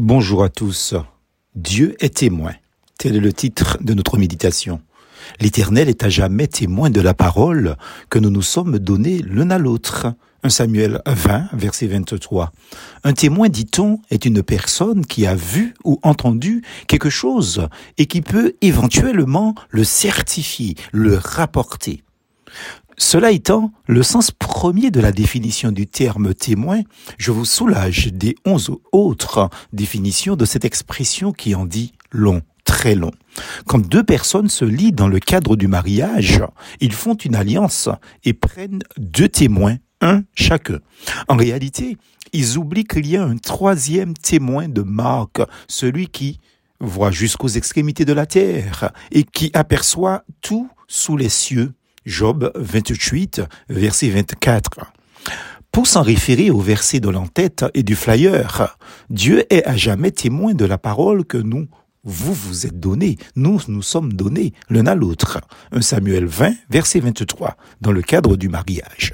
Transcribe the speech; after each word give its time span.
Bonjour 0.00 0.44
à 0.44 0.48
tous. 0.48 0.94
Dieu 1.56 1.96
est 1.98 2.18
témoin. 2.18 2.52
Tel 3.00 3.16
est 3.16 3.20
le 3.20 3.32
titre 3.32 3.78
de 3.80 3.94
notre 3.94 4.16
méditation. 4.16 4.80
L'Éternel 5.40 5.88
est 5.88 6.04
à 6.04 6.08
jamais 6.08 6.46
témoin 6.46 6.88
de 6.88 7.00
la 7.00 7.14
parole 7.14 7.76
que 8.08 8.20
nous 8.20 8.30
nous 8.30 8.42
sommes 8.42 8.78
donnés 8.78 9.18
l'un 9.26 9.50
à 9.50 9.58
l'autre. 9.58 10.14
1 10.44 10.50
Samuel 10.50 11.02
20, 11.04 11.48
verset 11.52 11.88
23. 11.88 12.52
Un 13.02 13.12
témoin, 13.12 13.48
dit-on, 13.48 13.98
est 14.12 14.24
une 14.24 14.44
personne 14.44 15.04
qui 15.04 15.26
a 15.26 15.34
vu 15.34 15.74
ou 15.82 15.98
entendu 16.04 16.62
quelque 16.86 17.10
chose 17.10 17.66
et 17.98 18.06
qui 18.06 18.20
peut 18.20 18.54
éventuellement 18.60 19.56
le 19.68 19.82
certifier, 19.82 20.76
le 20.92 21.16
rapporter. 21.16 22.04
Cela 22.98 23.30
étant, 23.30 23.72
le 23.86 24.02
sens 24.02 24.32
premier 24.32 24.90
de 24.90 25.00
la 25.00 25.12
définition 25.12 25.70
du 25.70 25.86
terme 25.86 26.34
témoin, 26.34 26.82
je 27.16 27.30
vous 27.30 27.44
soulage 27.44 28.12
des 28.12 28.34
onze 28.44 28.72
autres 28.90 29.48
définitions 29.72 30.34
de 30.34 30.44
cette 30.44 30.64
expression 30.64 31.32
qui 31.32 31.54
en 31.54 31.64
dit 31.64 31.92
long, 32.10 32.42
très 32.64 32.96
long. 32.96 33.12
Quand 33.66 33.78
deux 33.78 34.02
personnes 34.02 34.48
se 34.48 34.64
lient 34.64 34.92
dans 34.92 35.06
le 35.06 35.20
cadre 35.20 35.54
du 35.54 35.68
mariage, 35.68 36.42
ils 36.80 36.92
font 36.92 37.14
une 37.14 37.36
alliance 37.36 37.88
et 38.24 38.32
prennent 38.32 38.82
deux 38.96 39.28
témoins, 39.28 39.76
un 40.00 40.22
chacun. 40.34 40.80
En 41.28 41.36
réalité, 41.36 41.96
ils 42.32 42.58
oublient 42.58 42.84
qu'il 42.84 43.06
y 43.06 43.16
a 43.16 43.24
un 43.24 43.36
troisième 43.36 44.14
témoin 44.14 44.68
de 44.68 44.82
marque, 44.82 45.40
celui 45.68 46.08
qui 46.08 46.40
voit 46.80 47.12
jusqu'aux 47.12 47.48
extrémités 47.48 48.04
de 48.04 48.12
la 48.12 48.26
terre 48.26 48.90
et 49.12 49.22
qui 49.22 49.52
aperçoit 49.54 50.24
tout 50.40 50.68
sous 50.88 51.16
les 51.16 51.28
cieux 51.28 51.72
Job 52.08 52.50
28, 52.54 53.42
verset 53.68 54.08
24. 54.08 54.70
Pour 55.70 55.86
s'en 55.86 56.00
référer 56.00 56.50
au 56.50 56.58
verset 56.58 57.00
de 57.00 57.10
l'entête 57.10 57.66
et 57.74 57.82
du 57.82 57.94
flyer, 57.94 58.78
Dieu 59.10 59.44
est 59.52 59.62
à 59.66 59.76
jamais 59.76 60.10
témoin 60.10 60.54
de 60.54 60.64
la 60.64 60.78
parole 60.78 61.26
que 61.26 61.36
nous 61.36 61.68
vous 62.04 62.32
vous 62.32 62.64
êtes 62.64 62.80
donné, 62.80 63.18
nous 63.36 63.60
nous 63.68 63.82
sommes 63.82 64.14
donnés 64.14 64.54
l'un 64.70 64.86
à 64.86 64.94
l'autre. 64.94 65.40
1 65.72 65.82
Samuel 65.82 66.24
20, 66.24 66.54
verset 66.70 67.00
23, 67.00 67.56
dans 67.82 67.92
le 67.92 68.00
cadre 68.00 68.36
du 68.36 68.48
mariage. 68.48 69.12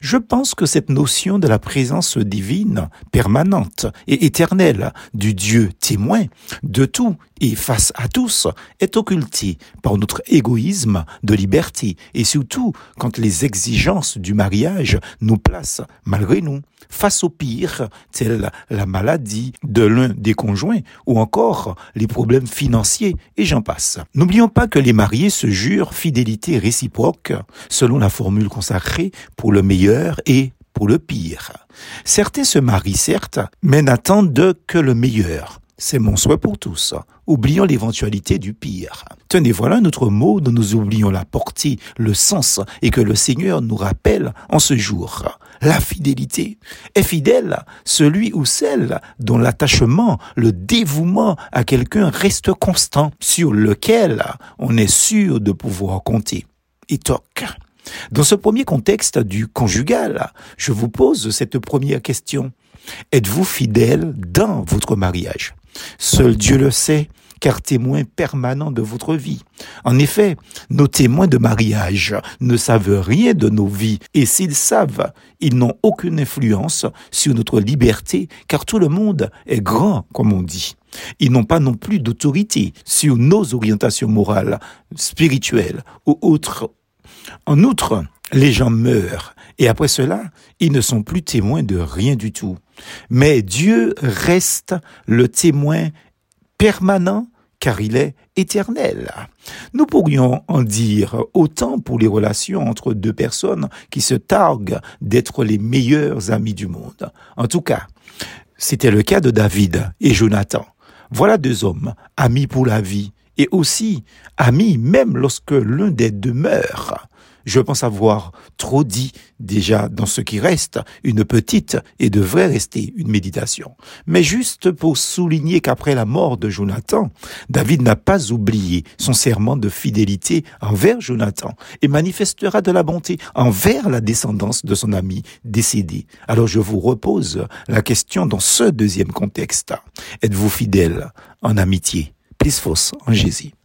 Je 0.00 0.16
pense 0.16 0.54
que 0.56 0.66
cette 0.66 0.88
notion 0.88 1.38
de 1.38 1.46
la 1.46 1.60
présence 1.60 2.18
divine, 2.18 2.88
permanente 3.12 3.86
et 4.08 4.24
éternelle 4.24 4.92
du 5.12 5.34
Dieu 5.34 5.70
témoin 5.78 6.24
de 6.64 6.86
tout 6.86 7.16
et 7.40 7.54
face 7.54 7.92
à 7.96 8.08
tous 8.08 8.46
est 8.80 8.96
occultée 8.96 9.58
par 9.82 9.96
notre 9.96 10.22
égoïsme 10.26 11.04
de 11.22 11.34
liberté 11.34 11.96
et 12.14 12.24
surtout 12.24 12.72
quand 12.98 13.18
les 13.18 13.44
exigences 13.44 14.18
du 14.18 14.34
mariage 14.34 14.98
nous 15.20 15.36
placent, 15.36 15.82
malgré 16.04 16.40
nous, 16.40 16.60
face 16.88 17.24
au 17.24 17.28
pire, 17.28 17.88
telle 18.12 18.50
la 18.70 18.86
maladie 18.86 19.52
de 19.62 19.82
l'un 19.82 20.08
des 20.08 20.34
conjoints 20.34 20.80
ou 21.06 21.18
encore 21.18 21.76
les 21.94 22.06
problèmes 22.06 22.46
financiers 22.46 23.16
et 23.36 23.44
j'en 23.44 23.62
passe. 23.62 23.98
N'oublions 24.14 24.48
pas 24.48 24.68
que 24.68 24.78
les 24.78 24.92
mariés 24.92 25.30
se 25.30 25.48
jurent 25.48 25.94
fidélité 25.94 26.58
réciproque 26.58 27.32
selon 27.68 27.98
la 27.98 28.10
formule 28.10 28.48
consacrée 28.48 29.10
pour 29.36 29.52
le 29.52 29.62
meilleur 29.62 30.20
et 30.26 30.52
pour 30.72 30.88
le 30.88 30.98
pire. 30.98 31.52
Certains 32.04 32.44
se 32.44 32.58
marient 32.58 32.96
certes, 32.96 33.38
mais 33.62 33.82
n'attendent 33.82 34.54
que 34.66 34.78
le 34.78 34.94
meilleur. 34.94 35.60
C'est 35.76 35.98
mon 35.98 36.14
souhait 36.14 36.38
pour 36.38 36.56
tous. 36.56 36.94
Oublions 37.26 37.64
l'éventualité 37.64 38.38
du 38.38 38.54
pire. 38.54 39.04
Tenez, 39.28 39.50
voilà 39.50 39.80
notre 39.80 40.08
mot 40.08 40.40
dont 40.40 40.52
nous 40.52 40.76
oublions 40.76 41.10
la 41.10 41.24
portée, 41.24 41.80
le 41.96 42.14
sens, 42.14 42.60
et 42.80 42.90
que 42.90 43.00
le 43.00 43.16
Seigneur 43.16 43.60
nous 43.60 43.74
rappelle 43.74 44.32
en 44.50 44.60
ce 44.60 44.76
jour. 44.76 45.24
La 45.62 45.80
fidélité. 45.80 46.58
Est 46.94 47.02
fidèle 47.02 47.64
celui 47.84 48.32
ou 48.32 48.44
celle 48.44 49.00
dont 49.18 49.36
l'attachement, 49.36 50.18
le 50.36 50.52
dévouement 50.52 51.36
à 51.50 51.64
quelqu'un 51.64 52.08
reste 52.08 52.52
constant, 52.52 53.10
sur 53.18 53.52
lequel 53.52 54.22
on 54.60 54.76
est 54.76 54.90
sûr 54.90 55.40
de 55.40 55.50
pouvoir 55.50 56.04
compter. 56.04 56.46
Et 56.88 56.98
toc. 56.98 57.44
Dans 58.12 58.24
ce 58.24 58.36
premier 58.36 58.64
contexte 58.64 59.18
du 59.18 59.48
conjugal, 59.48 60.30
je 60.56 60.70
vous 60.70 60.88
pose 60.88 61.30
cette 61.30 61.58
première 61.58 62.00
question. 62.00 62.52
Êtes-vous 63.10 63.44
fidèle 63.44 64.14
dans 64.14 64.62
votre 64.62 64.94
mariage? 64.94 65.54
Seul 65.98 66.36
Dieu 66.36 66.58
le 66.58 66.70
sait, 66.70 67.08
car 67.40 67.60
témoin 67.60 68.04
permanent 68.04 68.70
de 68.70 68.80
votre 68.80 69.14
vie. 69.14 69.42
En 69.84 69.98
effet, 69.98 70.36
nos 70.70 70.86
témoins 70.86 71.26
de 71.26 71.36
mariage 71.36 72.16
ne 72.40 72.56
savent 72.56 73.00
rien 73.00 73.34
de 73.34 73.50
nos 73.50 73.66
vies, 73.66 73.98
et 74.14 74.24
s'ils 74.24 74.54
savent, 74.54 75.12
ils 75.40 75.54
n'ont 75.54 75.74
aucune 75.82 76.20
influence 76.20 76.86
sur 77.10 77.34
notre 77.34 77.60
liberté, 77.60 78.28
car 78.48 78.64
tout 78.64 78.78
le 78.78 78.88
monde 78.88 79.30
est 79.46 79.60
grand, 79.60 80.06
comme 80.14 80.32
on 80.32 80.42
dit. 80.42 80.74
Ils 81.20 81.32
n'ont 81.32 81.44
pas 81.44 81.60
non 81.60 81.74
plus 81.74 81.98
d'autorité 81.98 82.72
sur 82.86 83.16
nos 83.16 83.54
orientations 83.54 84.08
morales, 84.08 84.58
spirituelles 84.96 85.82
ou 86.06 86.18
autres. 86.22 86.70
En 87.44 87.62
outre, 87.62 88.04
les 88.32 88.52
gens 88.52 88.70
meurent, 88.70 89.34
et 89.58 89.68
après 89.68 89.88
cela, 89.88 90.24
ils 90.60 90.72
ne 90.72 90.80
sont 90.80 91.02
plus 91.02 91.22
témoins 91.22 91.62
de 91.62 91.76
rien 91.76 92.16
du 92.16 92.32
tout. 92.32 92.56
Mais 93.10 93.42
Dieu 93.42 93.94
reste 94.00 94.74
le 95.06 95.28
témoin 95.28 95.88
permanent 96.58 97.26
car 97.60 97.80
il 97.80 97.96
est 97.96 98.14
éternel. 98.36 99.10
Nous 99.72 99.86
pourrions 99.86 100.42
en 100.48 100.62
dire 100.62 101.24
autant 101.32 101.78
pour 101.78 101.98
les 101.98 102.06
relations 102.06 102.68
entre 102.68 102.92
deux 102.92 103.12
personnes 103.12 103.68
qui 103.90 104.00
se 104.00 104.14
targuent 104.14 104.80
d'être 105.00 105.44
les 105.44 105.58
meilleurs 105.58 106.30
amis 106.30 106.54
du 106.54 106.66
monde. 106.66 107.10
En 107.36 107.46
tout 107.46 107.62
cas, 107.62 107.86
c'était 108.58 108.90
le 108.90 109.02
cas 109.02 109.20
de 109.20 109.30
David 109.30 109.90
et 110.00 110.12
Jonathan. 110.12 110.66
Voilà 111.10 111.38
deux 111.38 111.64
hommes, 111.64 111.94
amis 112.16 112.46
pour 112.46 112.66
la 112.66 112.80
vie, 112.80 113.12
et 113.38 113.48
aussi 113.50 114.04
amis 114.36 114.78
même 114.78 115.16
lorsque 115.16 115.52
l'un 115.52 115.90
des 115.90 116.10
deux 116.10 116.32
meurt. 116.32 116.94
Je 117.44 117.60
pense 117.60 117.84
avoir 117.84 118.32
trop 118.56 118.84
dit 118.84 119.12
déjà 119.40 119.88
dans 119.88 120.06
ce 120.06 120.20
qui 120.20 120.40
reste 120.40 120.80
une 121.02 121.24
petite 121.24 121.76
et 121.98 122.10
devrait 122.10 122.46
rester 122.46 122.92
une 122.96 123.10
méditation. 123.10 123.76
Mais 124.06 124.22
juste 124.22 124.70
pour 124.70 124.96
souligner 124.96 125.60
qu'après 125.60 125.94
la 125.94 126.04
mort 126.04 126.36
de 126.36 126.48
Jonathan, 126.48 127.10
David 127.48 127.82
n'a 127.82 127.96
pas 127.96 128.32
oublié 128.32 128.84
son 128.98 129.12
serment 129.12 129.56
de 129.56 129.68
fidélité 129.68 130.44
envers 130.60 131.00
Jonathan 131.00 131.54
et 131.82 131.88
manifestera 131.88 132.62
de 132.62 132.70
la 132.70 132.82
bonté 132.82 133.18
envers 133.34 133.88
la 133.88 134.00
descendance 134.00 134.64
de 134.64 134.74
son 134.74 134.92
ami 134.92 135.22
décédé. 135.44 136.06
Alors 136.28 136.46
je 136.46 136.60
vous 136.60 136.80
repose 136.80 137.46
la 137.68 137.82
question 137.82 138.26
dans 138.26 138.40
ce 138.40 138.64
deuxième 138.64 139.12
contexte. 139.12 139.74
Êtes-vous 140.22 140.48
fidèle 140.50 141.10
en 141.42 141.56
amitié? 141.56 142.12
Plus 142.38 142.58
fausse 142.58 142.92
en 143.06 143.12
Jésus. 143.12 143.54